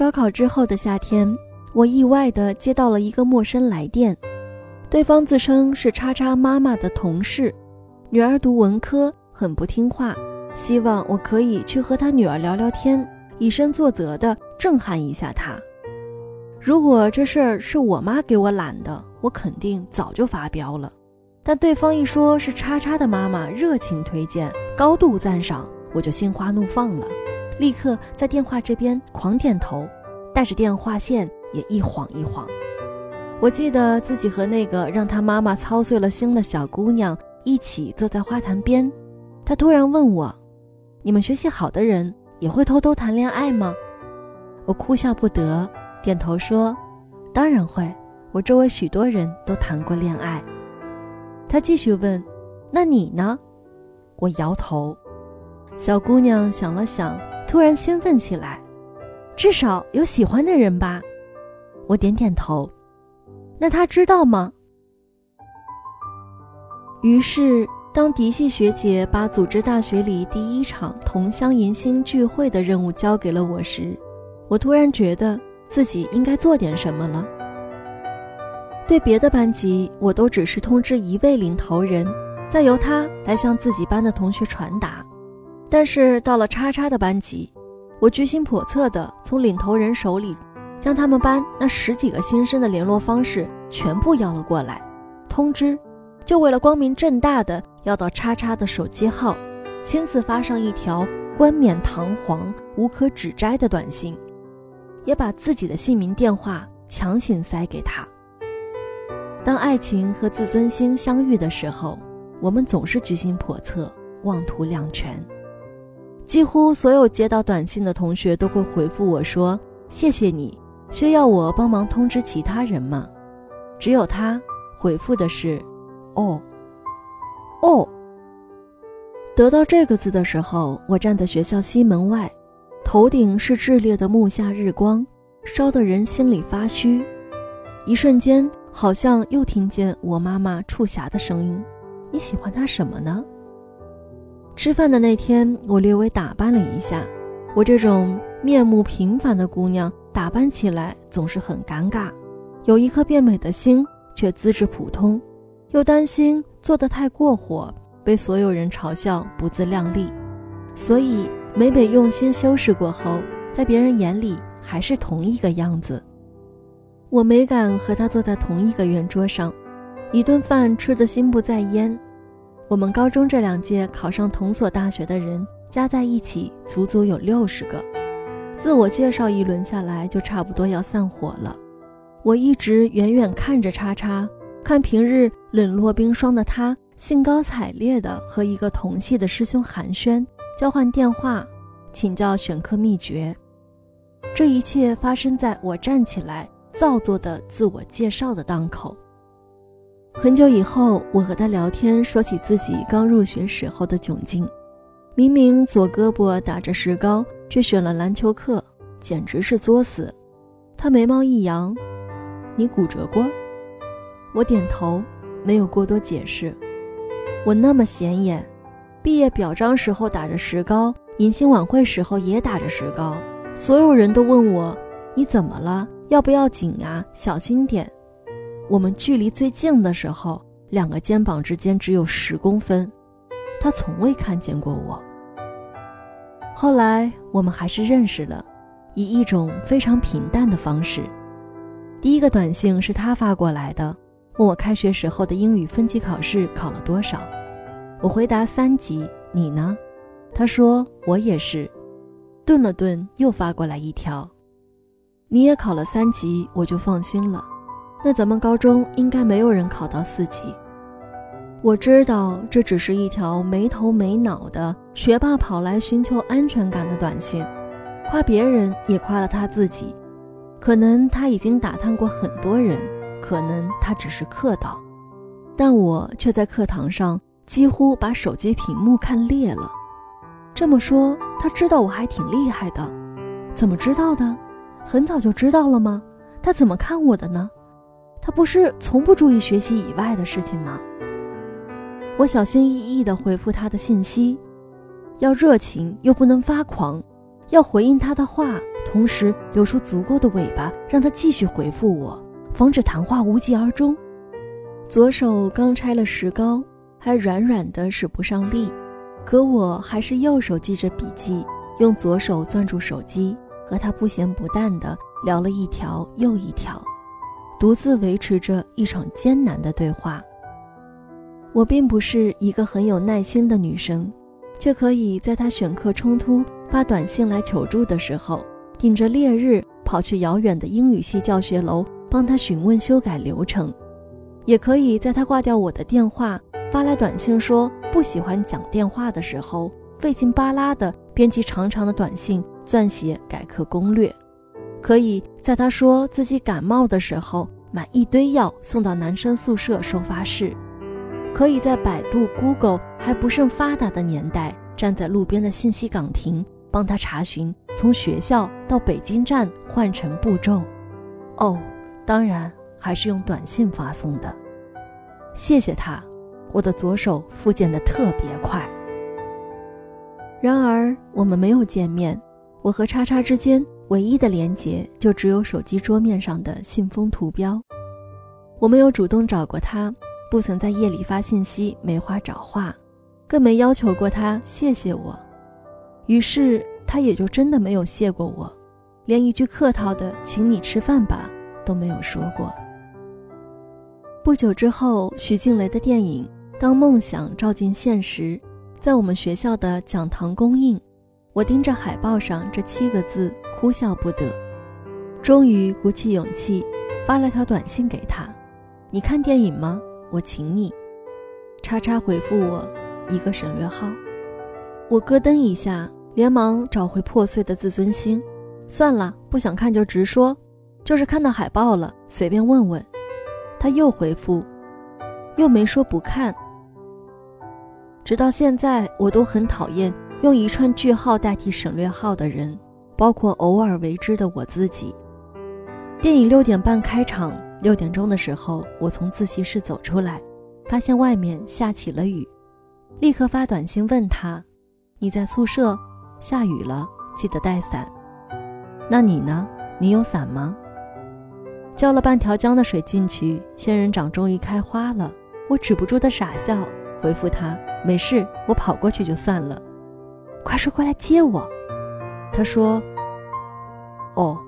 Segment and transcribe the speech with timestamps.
[0.00, 1.30] 高考之后的夏天，
[1.74, 4.16] 我意外地接到了一个陌生来电，
[4.88, 7.54] 对方自称是叉叉妈妈的同事，
[8.08, 10.16] 女儿读文科，很不听话，
[10.54, 13.06] 希望我可以去和他女儿聊聊天，
[13.38, 15.54] 以身作则的震撼一下她。
[16.58, 20.90] 如果这事儿是我妈给我揽的，我肯定早就发飙了。
[21.42, 27.06] 但对方一说是叉叉的妈妈热情推荐，高度赞赏，我就心花怒放了。
[27.60, 29.86] 立刻在电话这边狂点头，
[30.34, 32.46] 带着电话线也一晃一晃。
[33.38, 38.90] 我记得自己和那个让他妈妈操碎了心的小姑娘一起坐在花坛边，
[39.44, 40.34] 她突然问我
[41.04, 43.74] ：“你们学习好的人也会偷偷谈恋爱吗？”
[44.64, 45.68] 我哭笑不得，
[46.02, 46.74] 点头说
[47.34, 47.86] ：“当然会，
[48.32, 50.42] 我周围许多人都谈过恋爱。”
[51.46, 52.22] 他继续问
[52.72, 53.38] ：“那你呢？”
[54.16, 54.96] 我摇头。
[55.76, 57.20] 小姑娘想了想。
[57.50, 58.60] 突然兴奋起来，
[59.34, 61.00] 至少有喜欢的人吧？
[61.88, 62.70] 我点点头。
[63.58, 64.52] 那他知道吗？
[67.02, 73.98] 于是，当嫡系学姐把组织大学里第一场同乡迎新聚会的任务交给了我时，
[74.46, 77.26] 我突然觉得自己应该做点什么了。
[78.86, 82.06] 对别的班级，我都只是通知一位领头人，
[82.48, 85.04] 再由他来向自己班的同学传达。
[85.70, 87.48] 但是到了叉叉的班级，
[88.00, 90.36] 我居心叵测地从领头人手里，
[90.80, 94.82] 将他们班那十几个新生的联络方式全部要了过来，
[95.28, 95.78] 通知，
[96.24, 99.36] 就为了光明正大的要到叉叉的手机号，
[99.84, 101.06] 亲自发上一条
[101.38, 104.18] 冠冕堂皇、无可指摘的短信，
[105.04, 108.04] 也把自己的姓名、电话强行塞给他。
[109.44, 111.96] 当爱情和自尊心相遇的时候，
[112.40, 113.90] 我们总是居心叵测，
[114.24, 115.24] 妄图两全。
[116.30, 119.58] 几乎所有接到短信的同学都会回复我说
[119.90, 120.56] ：“谢谢你，
[120.92, 123.04] 需要我帮忙通知其他人吗？”
[123.80, 124.40] 只有他
[124.78, 125.60] 回复的是
[126.14, 126.40] ：“哦，
[127.62, 127.88] 哦。”
[129.34, 132.30] 得到这个字的时候，我站在学校西门外，
[132.84, 135.04] 头顶是炽烈的木下日光，
[135.44, 137.04] 烧得人心里发虚。
[137.86, 141.60] 一瞬间，好像又听见我妈妈触霞的声音
[142.12, 143.20] ：“你喜欢他什么呢？”
[144.62, 147.02] 吃饭的那天，我略微打扮了一下。
[147.56, 152.10] 我这种面目平凡的姑娘，打扮起来总是很尴尬。
[152.66, 153.82] 有一颗变美的心，
[154.14, 155.18] 却资质普通，
[155.70, 160.12] 又担心做得太过火，被所有人嘲笑不自量力。
[160.74, 163.18] 所以每每用心修饰过后，
[163.54, 166.04] 在别人眼里还是同一个样子。
[167.08, 169.50] 我没敢和他坐在同一个圆桌上，
[170.12, 171.98] 一顿饭吃得心不在焉。
[172.70, 177.84] 我们高中这两届考上同所大学的人加在一起，足足有六十个。
[178.60, 181.56] 自我介绍一轮下来，就差不多要散伙了。
[182.22, 184.28] 我一直远远看着叉叉，
[184.62, 190.24] 看平日冷若冰霜的他，兴高采烈地和一个同系的师兄寒暄，
[190.56, 191.44] 交换电话，
[191.92, 193.36] 请教选课秘诀。
[194.32, 198.96] 这一切发生在我站起来造作的自我介绍的当口。
[200.22, 204.46] 很久以后，我和他聊天，说起自己刚入学时候的窘境。
[205.14, 208.62] 明明左胳膊打着石膏，却选了篮球课，
[209.00, 210.14] 简直是作死。
[210.76, 211.74] 他眉毛一扬
[212.54, 213.24] ：“你骨折过？”
[214.34, 215.02] 我点头，
[215.42, 216.54] 没有过多解释。
[217.46, 218.46] 我那么显眼，
[219.02, 223.16] 毕业表彰时候打着石膏，迎新晚会时候也打着石膏，
[223.56, 224.76] 所有人都问我
[225.16, 225.88] ：“你怎么了？
[226.10, 227.02] 要不要紧啊？
[227.14, 227.90] 小心点。”
[228.70, 232.88] 我们距离最近的时候，两个肩膀之间只有十公分，
[233.60, 235.02] 他从未看见过我。
[236.54, 238.44] 后来我们还是认识了，
[238.94, 241.02] 以一种非常平淡的方式。
[242.00, 243.94] 第一个短信是他发过来的，
[244.38, 247.18] 问我开学时候的英语分级考试考了多少，
[248.00, 249.04] 我回答三级。
[249.32, 249.76] 你呢？
[250.32, 251.68] 他说我也是。
[252.44, 254.28] 顿了顿，又发过来一条，
[255.26, 257.44] 你也考了三级，我就放心了。
[258.02, 260.42] 那咱们高中应该没有人考到四级。
[261.62, 267.44] 我知道这只是一条没头没脑的学霸跑来寻求安全感的短信，
[268.08, 269.94] 夸别人也夸了他自己。
[270.58, 272.78] 可能他已经打探过很多人，
[273.20, 274.78] 可能他只是客套，
[275.56, 279.70] 但我却在课堂上几乎把手机屏幕看裂了。
[280.54, 282.90] 这么说，他知道我还挺厉害的，
[283.54, 284.34] 怎么知道的？
[284.82, 286.02] 很早就知道了吗？
[286.42, 287.50] 他怎么看我的呢？
[288.20, 290.78] 他不是从不注意学习以外的事情吗？
[292.18, 294.38] 我小心翼翼地回复他的信息，
[295.20, 297.02] 要热情又不能发狂，
[297.48, 298.60] 要回应他的话，
[298.92, 302.22] 同时留出足够的尾巴，让他继续回复我，
[302.52, 303.96] 防止谈话无疾而终。
[304.86, 306.62] 左手刚拆了石膏，
[306.98, 308.70] 还软软的使不上力，
[309.24, 311.42] 可我还是右手记着笔记，
[311.78, 313.34] 用左手攥住手机，
[313.66, 316.82] 和他不咸不淡的聊了一条又一条，
[317.60, 320.22] 独自维持着一场艰难的对话。
[321.52, 324.10] 我并不是一个很有耐心的女生，
[324.58, 328.42] 却可以在他选课冲突、发短信来求助的时候，
[328.78, 333.70] 顶着烈日跑去遥远的英语系教学楼帮他询问修改流程；
[334.46, 336.40] 也可以在他挂掉我的电话、
[336.72, 344.08] 发来短信说不喜欢讲电话的时候，费劲巴拉的编辑长长的短信撰写改课攻略；
[344.80, 350.54] 可以在他说自己感冒的时候，买一堆药送到男生宿舍收发室。
[351.34, 360.60] 可以在百度、Google 还不甚发达的年代，站在路边的信息岗亭，帮他查询从学校到北京站换乘步骤。
[361.36, 361.58] 哦，
[362.04, 364.34] 当然还是用短信发送的。
[365.34, 366.02] 谢谢他，
[366.52, 368.62] 我的左手复健的特别快。
[370.42, 372.20] 然而我们没有见面，
[372.60, 377.62] 我和叉叉之间唯一的连结就只有手机桌面上的信封图标。
[378.58, 379.94] 我没有主动找过他。
[380.30, 382.72] 不曾在夜里发信息没话找话，
[383.26, 385.18] 更没要求过他谢谢我，
[386.06, 388.48] 于是他也就真的没有谢过我，
[389.06, 391.28] 连一句客套的“请你吃饭吧”
[391.66, 392.54] 都没有说过。
[394.22, 396.24] 不久之后，徐静蕾的电影
[396.60, 398.22] 《当梦想照进现实》
[398.78, 400.80] 在我们学校的讲堂公映，
[401.32, 404.32] 我盯着海报上这七个字哭笑不得，
[405.20, 406.64] 终于鼓起勇气
[407.06, 408.26] 发了条短信给他
[408.90, 409.78] ：“你看电影吗？”
[410.10, 410.72] 我请你，
[411.62, 412.66] 叉叉回复我
[413.10, 413.86] 一个省略号，
[414.88, 418.20] 我咯噔一下，连忙找回破碎的自尊心。
[418.66, 420.34] 算了，不想看就直说，
[420.82, 422.84] 就是看到海报了，随便问问。
[423.58, 424.42] 他又回复，
[425.36, 426.34] 又没说不看。
[428.02, 429.92] 直到现在，我都很讨厌
[430.22, 432.58] 用一串句号代替省略号的人，
[433.00, 434.94] 包括偶尔为之的我自己。
[436.02, 437.32] 电影六点半开场。
[437.62, 440.20] 六点钟的时候，我从自习室走出来，
[440.66, 442.26] 发现外面下起了雨，
[443.00, 444.42] 立刻发短信问他
[444.98, 445.78] ：“你在宿舍？
[446.20, 446.86] 下雨了，
[447.16, 447.90] 记得带伞。
[448.90, 449.46] 那你呢？
[449.78, 450.54] 你有伞吗？”
[451.76, 455.10] 浇了半条江的水进去，仙人掌终于开花了。
[455.48, 456.56] 我止不住的傻笑，
[457.02, 459.60] 回复他：“没事，我跑过去就算了。”
[460.44, 461.46] 快说过来接我。
[462.32, 462.80] 他说
[464.20, 464.38] ：“哦。”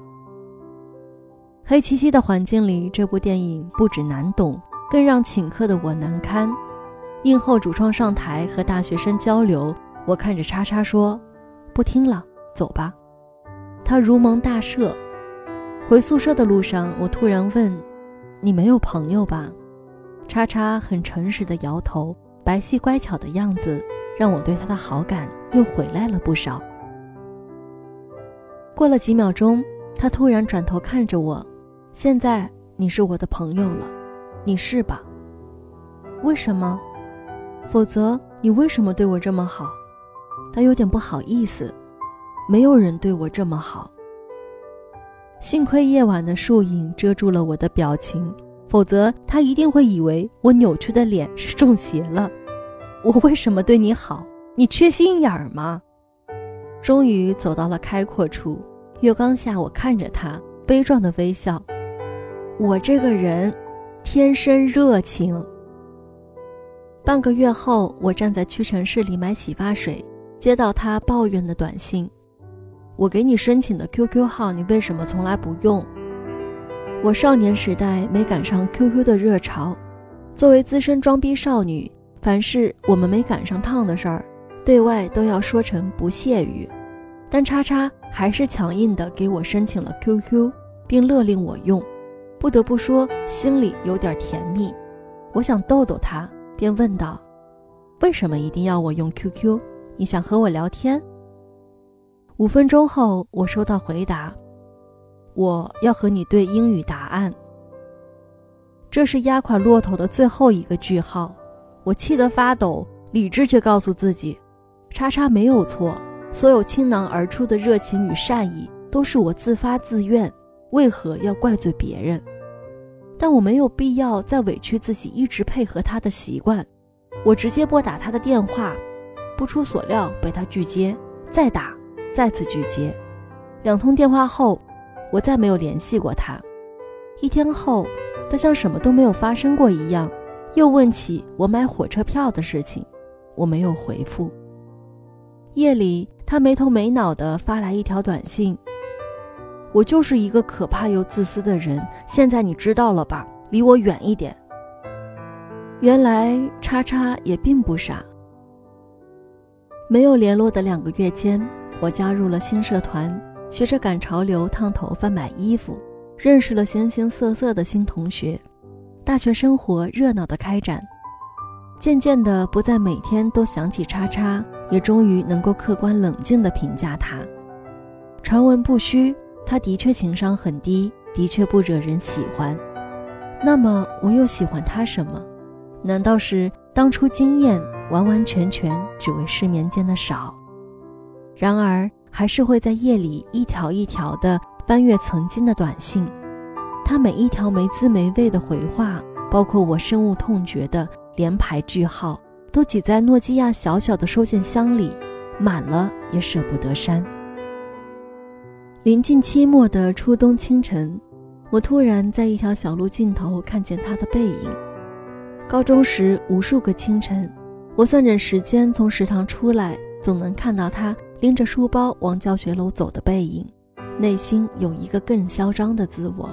[1.65, 4.61] 黑漆漆的环境里，这部电影不止难懂，
[4.91, 6.53] 更让请客的我难堪。
[7.23, 9.75] 映后主创上台和大学生交流，
[10.05, 11.19] 我看着叉叉说
[11.73, 12.23] ：“不听了，
[12.55, 12.93] 走吧。”
[13.85, 14.93] 他如蒙大赦。
[15.89, 17.73] 回宿舍的路上，我突然问
[18.43, 19.49] ：“你没有朋友吧？”
[20.27, 22.15] 叉叉很诚实的摇头，
[22.45, 23.83] 白皙乖巧的样子
[24.19, 26.61] 让我对他的好感又回来了不少。
[28.75, 29.63] 过了几秒钟，
[29.95, 31.45] 他突然转头看着我。
[31.93, 33.87] 现在你是我的朋友了，
[34.45, 35.03] 你是吧？
[36.23, 36.81] 为什么？
[37.69, 39.67] 否则你为什么对我这么好？
[40.53, 41.73] 他有点不好意思，
[42.49, 43.91] 没有人对我这么好。
[45.41, 48.35] 幸亏夜晚的树影遮住了我的表情，
[48.69, 52.31] 否则他一定会以为我扭曲的脸是中邪了。
[53.05, 54.25] 我为什么对你好？
[54.55, 55.83] 你缺心眼儿吗？
[56.83, 58.61] 终于走到了开阔处，
[59.01, 61.63] 月光下，我看着他，悲壮的微笑。
[62.59, 63.55] 我这个人，
[64.03, 65.43] 天生热情。
[67.05, 70.05] 半个月后，我站在屈臣氏里买洗发水，
[70.41, 72.11] 接到他抱怨的短信
[72.97, 75.85] ：“我给你申请的 QQ 号，你为什么从来不用？”
[77.03, 79.77] 我少年时代没赶上 QQ 的热潮，
[80.35, 84.25] 作为资深装逼少女，凡是我们没赶上趟的事儿，
[84.65, 86.69] 对外都要说成不屑于。
[87.29, 90.53] 但叉叉还是强硬的给我申请了 QQ，
[90.87, 91.83] 并勒令我用。
[92.39, 94.75] 不得不说，心里有点甜蜜。
[95.33, 97.19] 我想逗逗他，便问道
[98.03, 99.59] ：“为什么一定要我用 QQ？
[99.97, 101.01] 你想和我聊天？”
[102.37, 104.35] 五分钟后，我收到回答
[105.35, 107.33] ：“我要和你对英语答案。”
[108.91, 111.35] 这是压垮骆驼的最后一个句号。
[111.85, 114.39] 我气得发抖，理智却告诉自己
[114.93, 115.97] ：“叉叉没有错，
[116.31, 120.31] 所有倾囊而出的热情与善意都是我自发自愿，
[120.71, 122.23] 为何要怪罪别人？”
[123.19, 126.65] 但我没有必要再委屈自己一直配合他的习惯，
[127.25, 128.75] 我直接拨打他的电话，
[129.37, 130.97] 不出所料被他拒接，
[131.31, 131.73] 再打，
[132.13, 132.93] 再次拒接。
[133.63, 134.61] 两通电话后，
[135.13, 136.41] 我再没有联系过他。
[137.21, 137.87] 一天后，
[138.29, 140.11] 他像什么都没有发生过一样，
[140.55, 142.85] 又问起我买火车票的事情，
[143.37, 144.29] 我没有回复。
[145.55, 148.57] 夜里，他没头没脑地发来一条短信
[149.73, 153.27] ：“我就是一个可怕又自私的人，现在你知道了吧？
[153.51, 154.35] 离我远一点。”
[155.81, 158.03] 原来，叉叉也并不傻。
[159.91, 161.41] 没有联络的两个月间，
[161.81, 163.21] 我加入了新社团。
[163.51, 165.79] 学着赶潮流、烫头发、买衣服，
[166.17, 168.41] 认识了形形色色的新同学，
[169.05, 170.83] 大学生活热闹的开展。
[171.79, 174.43] 渐渐的，不再每天都想起叉叉，
[174.73, 177.19] 也终于能够客观冷静地评价他。
[178.25, 179.15] 传闻不虚，
[179.47, 182.59] 他的确情商很低，的确不惹人喜欢。
[183.45, 185.23] 那么，我又喜欢他什么？
[185.83, 190.35] 难道是当初经验完完全全只为失眠间的少？
[191.37, 191.89] 然而。
[192.15, 196.07] 还是会在夜里一条一条的翻阅曾经的短信，
[196.85, 200.87] 他每一条没滋没味的回话，包括我深恶痛绝的
[201.17, 202.21] 连排句号，
[202.53, 204.93] 都挤在诺基亚小小的收件箱里，
[205.41, 207.03] 满了也舍不得删。
[208.83, 211.01] 临近期末的初冬清晨，
[211.51, 214.55] 我突然在一条小路尽头看见他的背影。
[215.49, 217.33] 高中时无数个清晨，
[217.75, 220.95] 我算准时间从食堂出来，总能看到他。
[221.21, 223.47] 拎着书包往教学楼走的背影，
[223.97, 226.29] 内心有一个更嚣张的自我，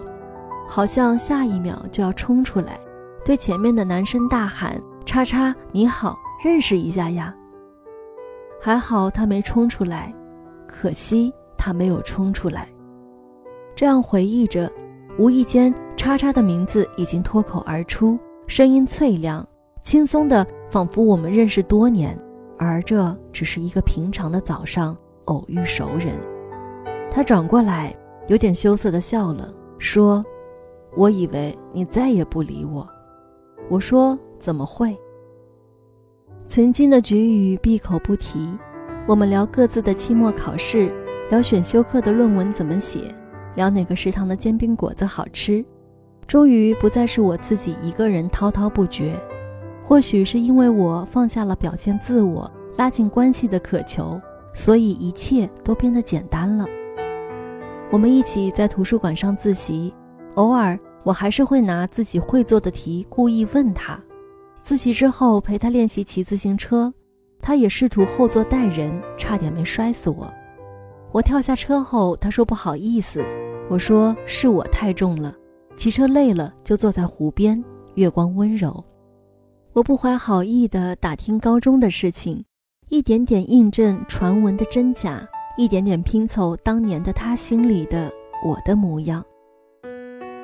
[0.67, 2.79] 好像下一秒就要冲出来，
[3.23, 7.35] 对前面的男生大喊：“叉叉，你好，认识一下呀！”
[8.61, 10.13] 还好他没冲出来，
[10.67, 12.67] 可惜他没有冲出来。
[13.75, 14.71] 这样回忆着，
[15.17, 19.43] 无意间叉叉的名字已经脱口而出，声音脆亮，
[19.81, 22.15] 轻松的，仿佛我们认识多年。
[22.59, 26.13] 而这只是一个平常的早上偶遇熟人，
[27.09, 27.91] 他转过来，
[28.27, 30.23] 有点羞涩的笑了，说
[30.95, 32.87] ：“我以为你再也不理我。”
[33.71, 34.97] 我说：“怎么会？”
[36.47, 38.49] 曾经的局语闭口不提，
[39.07, 40.91] 我们聊各自的期末考试，
[41.29, 43.13] 聊选修课的论文怎么写，
[43.55, 45.63] 聊哪个食堂的煎饼果子好吃，
[46.25, 49.15] 终于不再是我自己一个人滔滔不绝。
[49.83, 54.19] 或许是因为我放下了表现自我、拉近关系的渴求，
[54.53, 56.65] 所以一切都变得简单了。
[57.91, 59.93] 我们一起在图书馆上自习，
[60.35, 63.99] 偶尔我还是会拿自己会做的题故意问他。
[64.61, 66.93] 自习之后陪他练习骑自行车，
[67.41, 70.31] 他也试图后座带人，差点没摔死我。
[71.11, 73.23] 我跳下车后，他说不好意思，
[73.69, 75.33] 我说是我太重了，
[75.75, 77.63] 骑车累了就坐在湖边，
[77.95, 78.83] 月光温柔。
[79.73, 82.43] 我不怀好意地打听高中的事情，
[82.89, 88.11] 一点点印证传闻的真假，一点点拼凑当年的他心里的
[88.45, 89.23] 我的模样。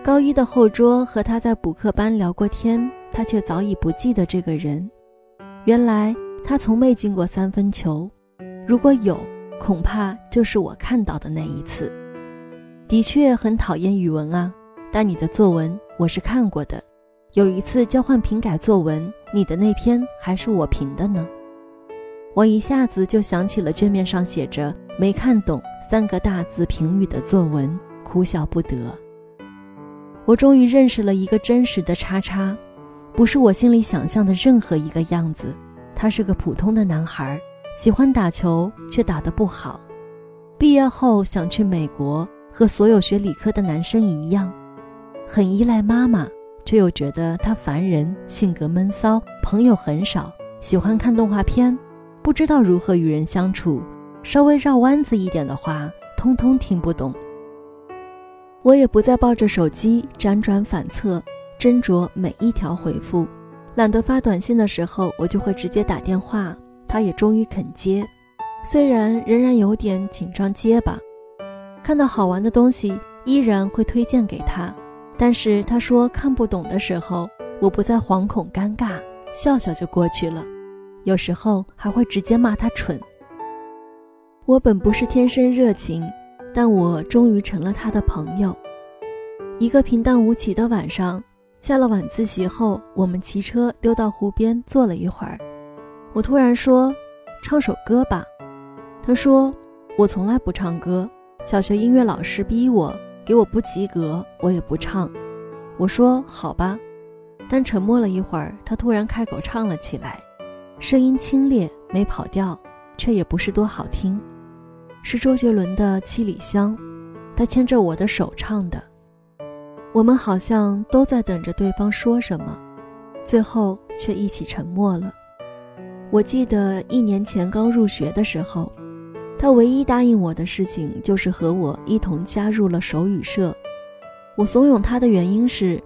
[0.03, 4.89] 高一的后桌和他在补课班聊过天，他却早已不记得这个人。
[5.65, 8.09] 原来他从没进过三分球，
[8.67, 9.17] 如果有，
[9.59, 11.91] 恐怕就是我看到的那一次。
[12.87, 14.53] 的确很讨厌语文啊，
[14.91, 16.83] 但你的作文我是看过的。
[17.33, 21.27] 有一次交换评改作文，你的那篇还是我评的呢。
[22.33, 28.77] 我一下子就想起了卷面上写着“没看懂”三个大字评语的作文，哭笑不得。
[30.25, 32.57] 我终于认识了一个真实的叉叉，
[33.15, 35.55] 不是我心里想象的任何一个样子。
[35.95, 37.39] 他是个普通的男孩，
[37.77, 39.79] 喜欢打球却打得不好。
[40.57, 44.51] 毕业后想去美国，和所有学理科的男生一样，
[45.27, 46.27] 很依赖妈妈。
[46.65, 51.77] 却又觉得他烦人，性格闷骚，朋友很少，喜欢看动画片，
[52.23, 53.83] 不知道如何与人相处，
[54.23, 57.13] 稍微绕弯子一点的话，通通听不懂。
[58.63, 61.21] 我也不再抱着手机辗转反侧，
[61.59, 63.25] 斟酌每一条回复，
[63.75, 66.55] 懒得发短信的时候，我就会直接打电话，
[66.87, 68.05] 他也终于肯接，
[68.63, 70.97] 虽然仍然有点紧张结巴，
[71.83, 74.73] 看到好玩的东西依然会推荐给他。
[75.17, 77.27] 但是他说看不懂的时候，
[77.61, 79.01] 我不再惶恐尴尬，
[79.33, 80.43] 笑笑就过去了。
[81.05, 82.99] 有时候还会直接骂他蠢。
[84.45, 86.03] 我本不是天生热情，
[86.53, 88.55] 但我终于成了他的朋友。
[89.57, 91.23] 一个平淡无奇的晚上，
[91.65, 95.35] 下了晚自习后，我们骑车溜到湖边坐了一会儿。
[96.13, 96.93] 我突然说
[97.41, 98.23] ：“唱首歌吧。”
[99.01, 99.51] 他说
[99.97, 101.09] ：“我从来不唱歌，
[101.43, 102.95] 小学音乐老师逼我。”
[103.25, 105.09] 给我不及格，我也不唱。
[105.79, 106.77] 我说好吧，
[107.49, 110.19] 但沉默了一会儿，他突然开口唱了起来，
[110.79, 112.55] 声音清冽，没跑调，
[112.95, 114.21] 却也不是多好听。
[115.01, 116.77] 是周杰伦的《七里香》，
[117.35, 118.79] 他牵着我的手唱的。
[119.95, 122.59] 我们好像都在等着对方说什么，
[123.23, 125.09] 最后却一起沉默了。
[126.11, 128.69] 我记得一年前刚入学的时候，
[129.39, 133.55] 他唯一答应我的事情就是和我一同加入了手语社。
[134.35, 135.81] 我怂恿他的原因是，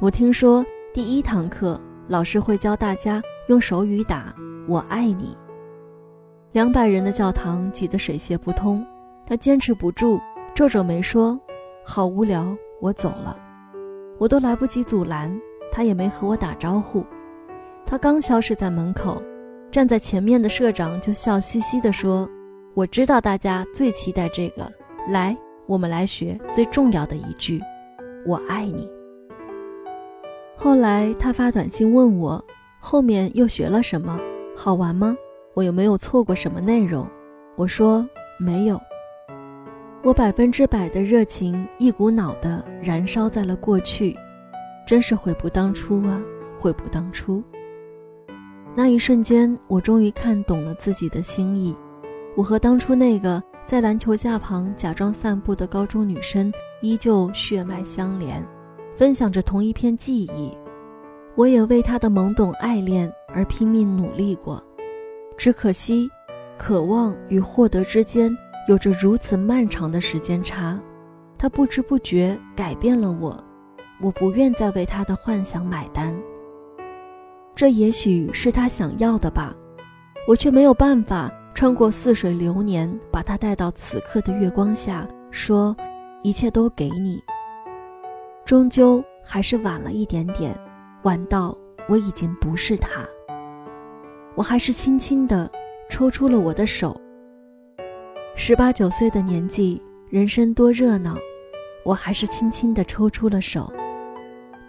[0.00, 4.34] 我听说第一堂课老师会教大家用手语打
[4.66, 5.38] “我爱你”。
[6.50, 8.84] 两百人的教堂挤得水泄不通，
[9.24, 10.20] 他坚持不住，
[10.56, 11.38] 皱皱眉说
[11.86, 13.42] ：“好无聊，我走了。”
[14.18, 15.30] 我都来不及阻拦，
[15.72, 17.04] 他也没和我打招呼。
[17.86, 19.22] 他刚消失在门口，
[19.70, 22.28] 站在前面的社长就笑嘻嘻地说
[22.74, 24.70] ：“我知道大家最期待这个，
[25.08, 27.60] 来，我们来学最重要的一句，
[28.26, 28.90] 我爱你。”
[30.56, 32.42] 后来他发短信问我，
[32.80, 34.18] 后面又学了什么，
[34.56, 35.16] 好玩吗？
[35.54, 37.06] 我有没有错过什么内容？
[37.56, 38.80] 我说没有。
[40.04, 44.14] 我百分之百的热情一股脑的燃烧在了过去，
[44.86, 46.22] 真是悔不当初啊，
[46.58, 47.42] 悔不当初。
[48.74, 51.74] 那一瞬间，我终于看懂了自己的心意。
[52.36, 58.46] 我和当初那个在篮球架旁假装散步的高中女生依旧血脉相连，
[58.92, 60.52] 分享着同一片记忆。
[61.34, 64.62] 我也为她的懵懂爱恋而拼命努力过，
[65.34, 66.10] 只可惜，
[66.58, 68.36] 渴望与获得之间。
[68.66, 70.78] 有着如此漫长的时间差，
[71.36, 73.36] 他不知不觉改变了我，
[74.00, 76.14] 我不愿再为他的幻想买单。
[77.54, 79.54] 这也许是他想要的吧，
[80.26, 85.76] 我却没有办法穿过似水流年，把他带到此刻的月光下，说
[86.22, 87.22] 一切都给你。
[88.46, 90.58] 终究还是晚了一点点，
[91.02, 91.56] 晚到
[91.86, 93.02] 我已经不是他。
[94.34, 95.50] 我还是轻轻地
[95.90, 96.98] 抽出了我的手。
[98.36, 101.16] 十八九岁的年纪，人生多热闹，
[101.84, 103.72] 我还是轻轻地抽出了手，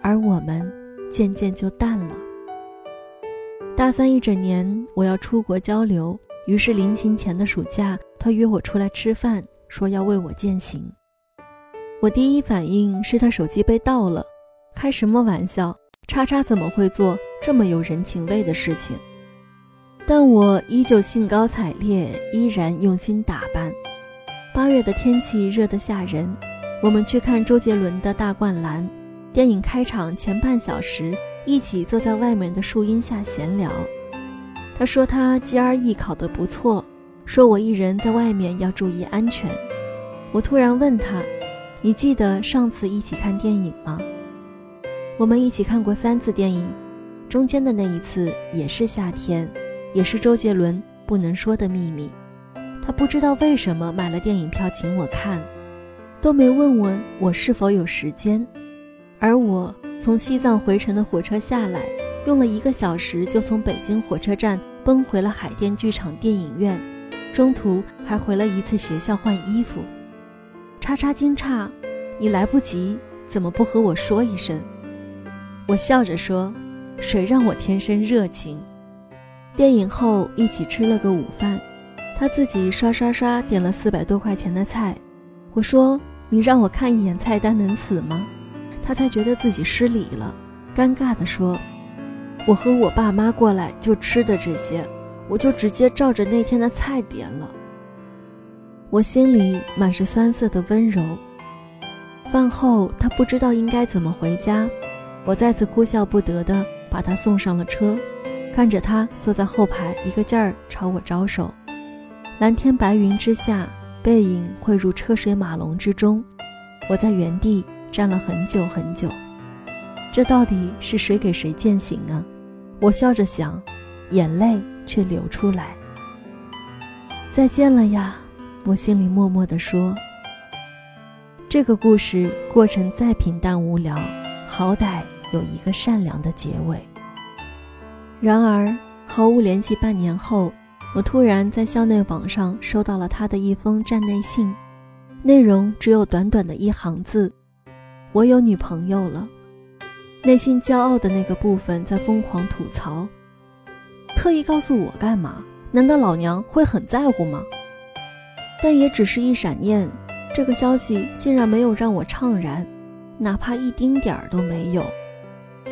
[0.00, 0.72] 而我们
[1.10, 2.14] 渐渐就淡了。
[3.76, 10.90] 大三一整年，我要出国交流，于是临行前的暑假，他约我出来吃饭，说要为我践行。
[12.00, 14.24] 我第一反应是他手机被盗了，
[14.76, 15.76] 开什么玩笑？
[16.06, 18.96] 叉叉怎么会做这么有人情味的事情？
[20.08, 23.72] 但我依旧兴高采烈，依然用心打扮。
[24.54, 26.32] 八月的天气热得吓人，
[26.80, 28.88] 我们去看周杰伦的大灌篮。
[29.32, 31.12] 电影开场前半小时，
[31.44, 33.70] 一起坐在外面的树荫下闲聊。
[34.76, 36.84] 他说他 GRE 考得不错，
[37.24, 39.50] 说我一人在外面要注意安全。
[40.30, 41.20] 我突然问他
[41.82, 43.98] ：“你记得上次一起看电影吗？”
[45.18, 46.72] 我们一起看过三次电影，
[47.28, 49.50] 中间的那一次也是夏天。
[49.94, 52.10] 也是周杰伦不能说的秘密，
[52.84, 55.42] 他不知道为什么买了电影票请我看，
[56.20, 58.46] 都没问问我是否有时间。
[59.18, 61.80] 而我从西藏回程的火车下来，
[62.26, 66.78] 用了一个小时就从北京火车站奔回了海淀剧场电影院，
[67.32, 69.80] 中途还回了一次学校换衣服。
[70.80, 71.66] 叉叉惊诧
[72.20, 74.60] ：“你来不及，怎么不和我说一声？”
[75.66, 76.52] 我笑着说
[77.00, 78.60] ：“谁让我天生热情？”
[79.56, 81.58] 电影后一起吃了个午饭，
[82.18, 84.94] 他自己刷刷刷点了四百多块钱的菜。
[85.54, 88.22] 我说：“你让我看一眼菜单能死吗？”
[88.84, 90.34] 他才觉得自己失礼了，
[90.74, 91.58] 尴尬地说
[92.46, 94.86] ：“我和我爸妈过来就吃的这些，
[95.26, 97.48] 我就直接照着那天的菜点了。”
[98.90, 101.02] 我心里满是酸涩的温柔。
[102.30, 104.68] 饭后他不知道应该怎么回家，
[105.24, 107.96] 我再次哭笑不得地把他送上了车。
[108.56, 111.52] 看着他坐在后排，一个劲儿朝我招手。
[112.38, 113.68] 蓝天白云之下，
[114.02, 116.24] 背影汇入车水马龙之中。
[116.88, 119.10] 我在原地站了很久很久。
[120.10, 122.24] 这到底是谁给谁践行啊？
[122.80, 123.62] 我笑着想，
[124.08, 125.76] 眼泪却流出来。
[127.32, 128.16] 再见了呀，
[128.64, 129.94] 我心里默默地说。
[131.46, 133.94] 这个故事过程再平淡无聊，
[134.48, 135.02] 好歹
[135.34, 136.80] 有一个善良的结尾。
[138.20, 138.74] 然而，
[139.06, 139.76] 毫无联系。
[139.76, 140.50] 半年后，
[140.94, 144.52] 我突然在校内网上收到了他的一封站内信，
[145.22, 147.30] 内容只有短短的一行字
[148.12, 149.28] ：“我有女朋友了。”
[150.24, 153.06] 内心骄傲的那个部分在疯狂吐槽
[154.16, 155.44] ：“特意告诉我干嘛？
[155.70, 157.42] 难道老娘会很在乎吗？”
[158.62, 159.86] 但也只是一闪念，
[160.34, 162.66] 这个消息竟然没有让我怅然，
[163.18, 164.82] 哪怕一丁点儿都没有。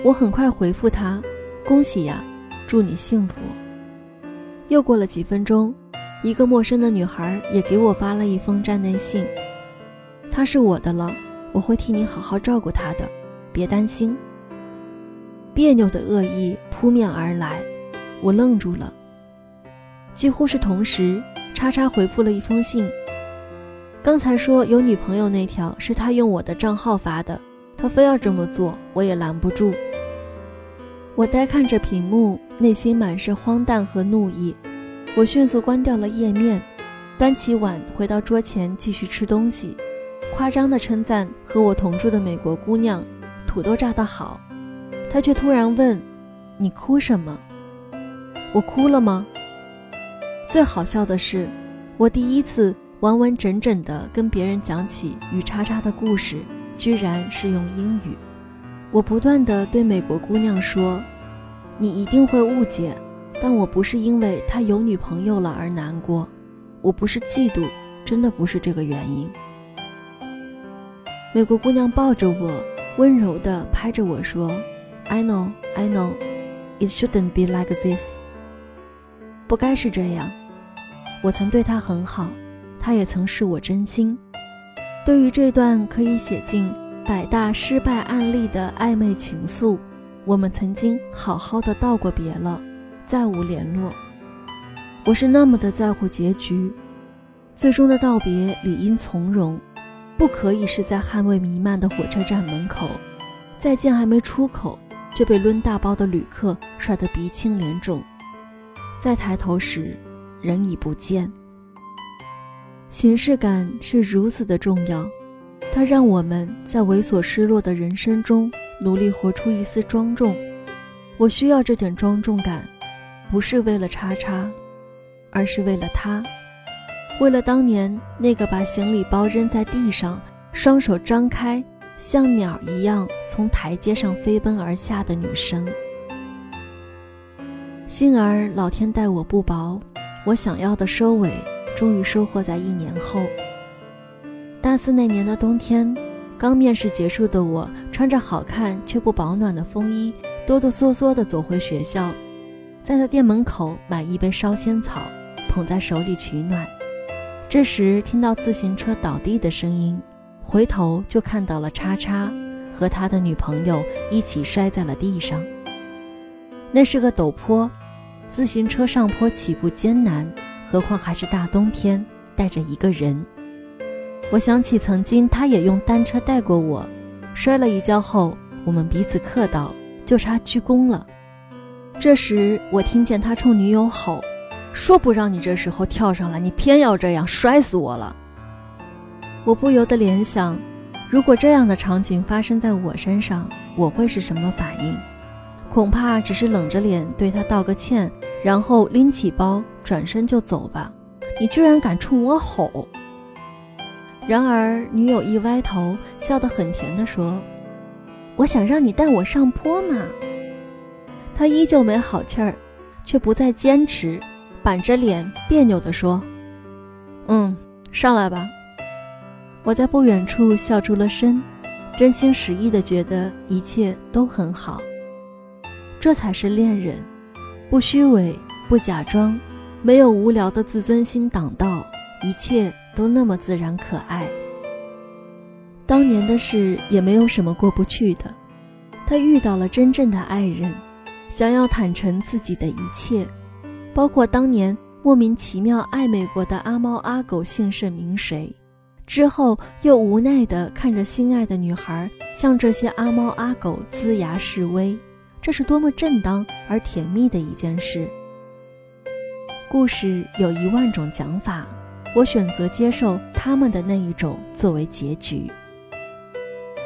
[0.05, 1.23] 我很快回复他
[1.67, 2.23] ：“恭喜呀！”
[2.67, 3.41] 祝你幸福。
[4.69, 5.75] 又过了几分钟，
[6.23, 9.27] 一个陌生的女孩也给我发了一封站内信，
[10.31, 11.15] 她是我的了，
[11.53, 13.09] 我会替你好好照顾她的，
[13.53, 14.17] 别担心。
[15.53, 17.63] 别扭的恶意扑面而来，
[18.21, 18.93] 我愣住了。
[20.15, 21.23] 几乎是同时，
[21.55, 22.91] 叉叉回复了一封信。
[24.03, 27.41] 刚才说有女朋友那条是他用我的账号发的，
[27.77, 29.73] 他非要这么做，我也拦不住。
[31.15, 34.55] 我呆看着屏幕，内心满是荒诞和怒意。
[35.17, 36.61] 我迅速关掉了页面，
[37.19, 39.77] 端起碗回到桌前继续吃东西，
[40.35, 43.05] 夸张的称赞和我同住的美国姑娘
[43.47, 44.41] 土豆炸得好。
[45.11, 46.01] 她却突然问
[46.59, 47.39] ：“你哭什么？”
[48.55, 49.27] 我哭了吗？
[50.49, 51.49] 最好笑的是，
[51.97, 52.75] 我第一次。
[53.01, 56.39] 完完整整的跟别人讲起与叉叉的故事，
[56.75, 58.17] 居然是用英语。
[58.91, 61.03] 我不断的对美国姑娘说
[61.79, 62.97] ：“你一定会误解，
[63.41, 66.29] 但我不是因为他有女朋友了而难过，
[66.81, 67.67] 我不是嫉妒，
[68.05, 69.31] 真的不是这个原因。”
[71.35, 72.53] 美国姑娘抱着我，
[72.97, 74.51] 温柔的拍着我说
[75.09, 76.13] ：“I know, I know,
[76.79, 78.03] it shouldn't be like this。
[79.47, 80.31] 不该是这样，
[81.23, 82.29] 我曾对她很好。”
[82.87, 84.19] 他也曾视我真心，
[85.07, 86.71] 对于这段可以写进
[87.03, 89.79] 百大失败案例的暧昧情愫，
[90.27, 92.59] 我们曾经好好的道过别了，
[93.05, 93.93] 再无联络。
[95.05, 96.73] 我是那么的在乎结局，
[97.55, 99.61] 最终的道别理应从容，
[100.17, 102.89] 不可以是在汗味弥漫的火车站门口，
[103.59, 104.79] 再见还没出口
[105.15, 108.03] 就被抡大包的旅客甩得鼻青脸肿，
[108.99, 109.95] 再抬头时，
[110.41, 111.31] 人已不见。
[112.89, 115.07] 形式感是如此的重要，
[115.71, 120.37] 它让我们在猥琐失落的人生中努力活出一丝庄重。
[121.17, 122.69] 我需要这点庄重感，
[123.31, 124.51] 不是为了叉叉，
[125.31, 126.23] 而是为了他，
[127.21, 130.21] 为了当年那个把行李包扔在地上，
[130.53, 131.63] 双手张开
[131.97, 135.67] 像鸟一样从台阶上飞奔而下的女生。
[137.87, 139.81] 幸而老天待我不薄，
[140.25, 141.31] 我想要的收尾。
[141.77, 143.21] 终于收获在一年后。
[144.63, 145.93] 大四那年的冬天，
[146.45, 150.13] 刚面试结束的我，穿着好看却不保暖的风衣，
[150.47, 152.13] 哆哆嗦嗦地走回学校，
[152.83, 155.01] 在他店门口买一杯烧仙草，
[155.49, 156.67] 捧在手里取暖。
[157.49, 159.99] 这时听到自行车倒地的声音，
[160.43, 162.31] 回头就看到了叉叉
[162.71, 165.43] 和他的女朋友一起摔在了地上。
[166.71, 167.71] 那是个陡坡，
[168.29, 170.31] 自行车上坡起步艰难。
[170.71, 172.05] 何况还是大冬天，
[172.37, 173.25] 带着一个人。
[174.35, 176.85] 我想起曾经他也用单车带过我，
[177.35, 179.73] 摔了一跤后，我们彼此客道，
[180.05, 181.07] 就差鞠躬了。
[182.01, 184.21] 这时我听见他冲女友吼
[184.75, 188.17] ：“说不让你这时候跳上来，你偏要这样，摔死我了！”
[189.47, 190.59] 我不由得联想，
[191.09, 194.97] 如果这样的场景发生在我身上，我会是什么反应？
[195.71, 198.11] 恐怕只是冷着脸对他道个歉，
[198.43, 200.91] 然后拎起包转身就走吧。
[201.41, 202.89] 你居然敢冲我吼！
[204.27, 207.39] 然而女友一歪头，笑得很甜地说
[208.37, 210.03] ：“我想让你带我上坡嘛。”
[211.35, 212.55] 他依旧没好气儿，
[213.05, 214.19] 却不再坚持，
[214.63, 216.23] 板着脸别扭地说
[217.29, 217.55] ：“嗯，
[217.93, 218.47] 上来吧。”
[219.63, 221.43] 我在不远处笑出了声，
[221.97, 224.81] 真心实意的觉得一切都很好。
[226.01, 226.97] 这才是恋人，
[227.69, 229.39] 不虚伪，不假装，
[229.83, 231.85] 没有无聊的自尊心挡道，
[232.23, 234.29] 一切都那么自然可爱。
[235.87, 238.35] 当年的事也没有什么过不去的，
[239.07, 240.73] 他遇到了真正的爱人，
[241.29, 243.27] 想要坦诚自己的一切，
[243.93, 248.57] 包括当年莫名其妙暧昧过的阿猫阿狗姓甚名谁，
[249.07, 254.99] 之后又无奈地看着心爱的女孩向这些阿猫阿狗龇牙示威。
[255.43, 258.09] 这是多么正当而甜蜜的一件事。
[259.71, 261.67] 故事有一万种讲法，
[262.15, 265.51] 我选择接受他们的那一种作为结局。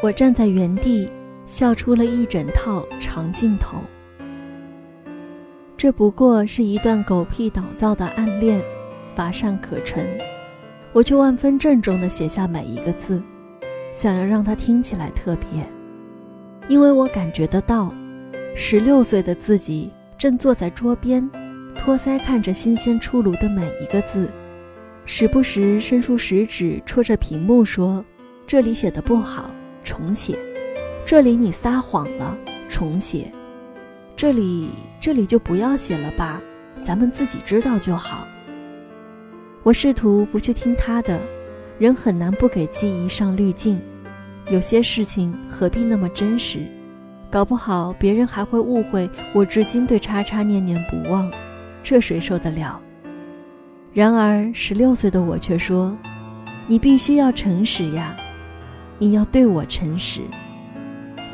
[0.03, 1.11] 我站在原地，
[1.45, 3.79] 笑出了一整套长镜头。
[5.77, 8.61] 这不过是一段狗屁倒灶的暗恋，
[9.15, 10.07] 乏善可陈，
[10.93, 13.23] 我却万分郑重地写下每一个字，
[13.93, 15.65] 想要让它听起来特别，
[16.69, 17.93] 因为我感觉得到。
[18.57, 21.31] 十六岁的自己正坐在桌边，
[21.77, 24.29] 托腮看着新鲜出炉的每一个字，
[25.11, 28.05] 时不时伸出食指戳着屏幕说
[28.47, 29.51] ：“这里写的不好，
[29.83, 30.35] 重写；
[31.07, 32.37] 这里你撒谎了，
[32.69, 33.23] 重写；
[34.15, 34.69] 这里
[35.01, 36.39] 这里就不要写了吧，
[36.85, 38.29] 咱们自己知道就好。”
[39.65, 41.19] 我试图不去听他的，
[41.79, 43.81] 人很难不给记忆上滤镜。
[44.51, 46.61] 有些事情何必那么真实？
[47.31, 51.33] 搞不好别人还会误会我至今对叉叉念念不忘，
[51.83, 52.79] 这谁受得了？
[53.99, 55.93] 然而十六岁的我却说
[56.69, 58.15] ：“你必须要诚实呀，
[58.97, 60.21] 你要对我诚实。”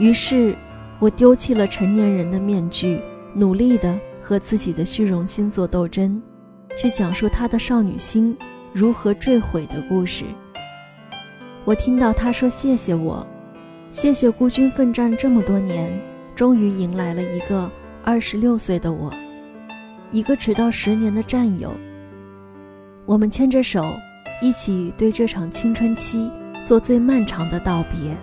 [0.00, 0.57] 于是，
[0.98, 2.98] 我丢弃了成年人的面具，
[3.35, 6.18] 努力的和自己的虚荣心做斗争，
[6.74, 8.35] 去讲述他的少女心
[8.72, 10.24] 如何坠毁的故事。
[11.66, 13.27] 我听到他说：“谢谢我。”
[13.92, 15.92] 谢谢孤军奋战这么多年，
[16.35, 17.70] 终于迎来了一个
[18.03, 19.12] 二十六岁的我，
[20.11, 21.70] 一个迟到十年的战友。
[23.06, 23.84] 我们牵着手，
[24.40, 26.30] 一起对这场青春期
[26.64, 28.16] 做最漫长的道别。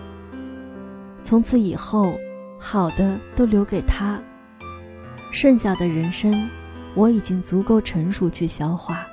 [1.22, 2.18] 从此以后，
[2.58, 4.20] 好的都留给他，
[5.30, 6.48] 剩下的人生，
[6.96, 9.06] 我已经足够成熟去消化。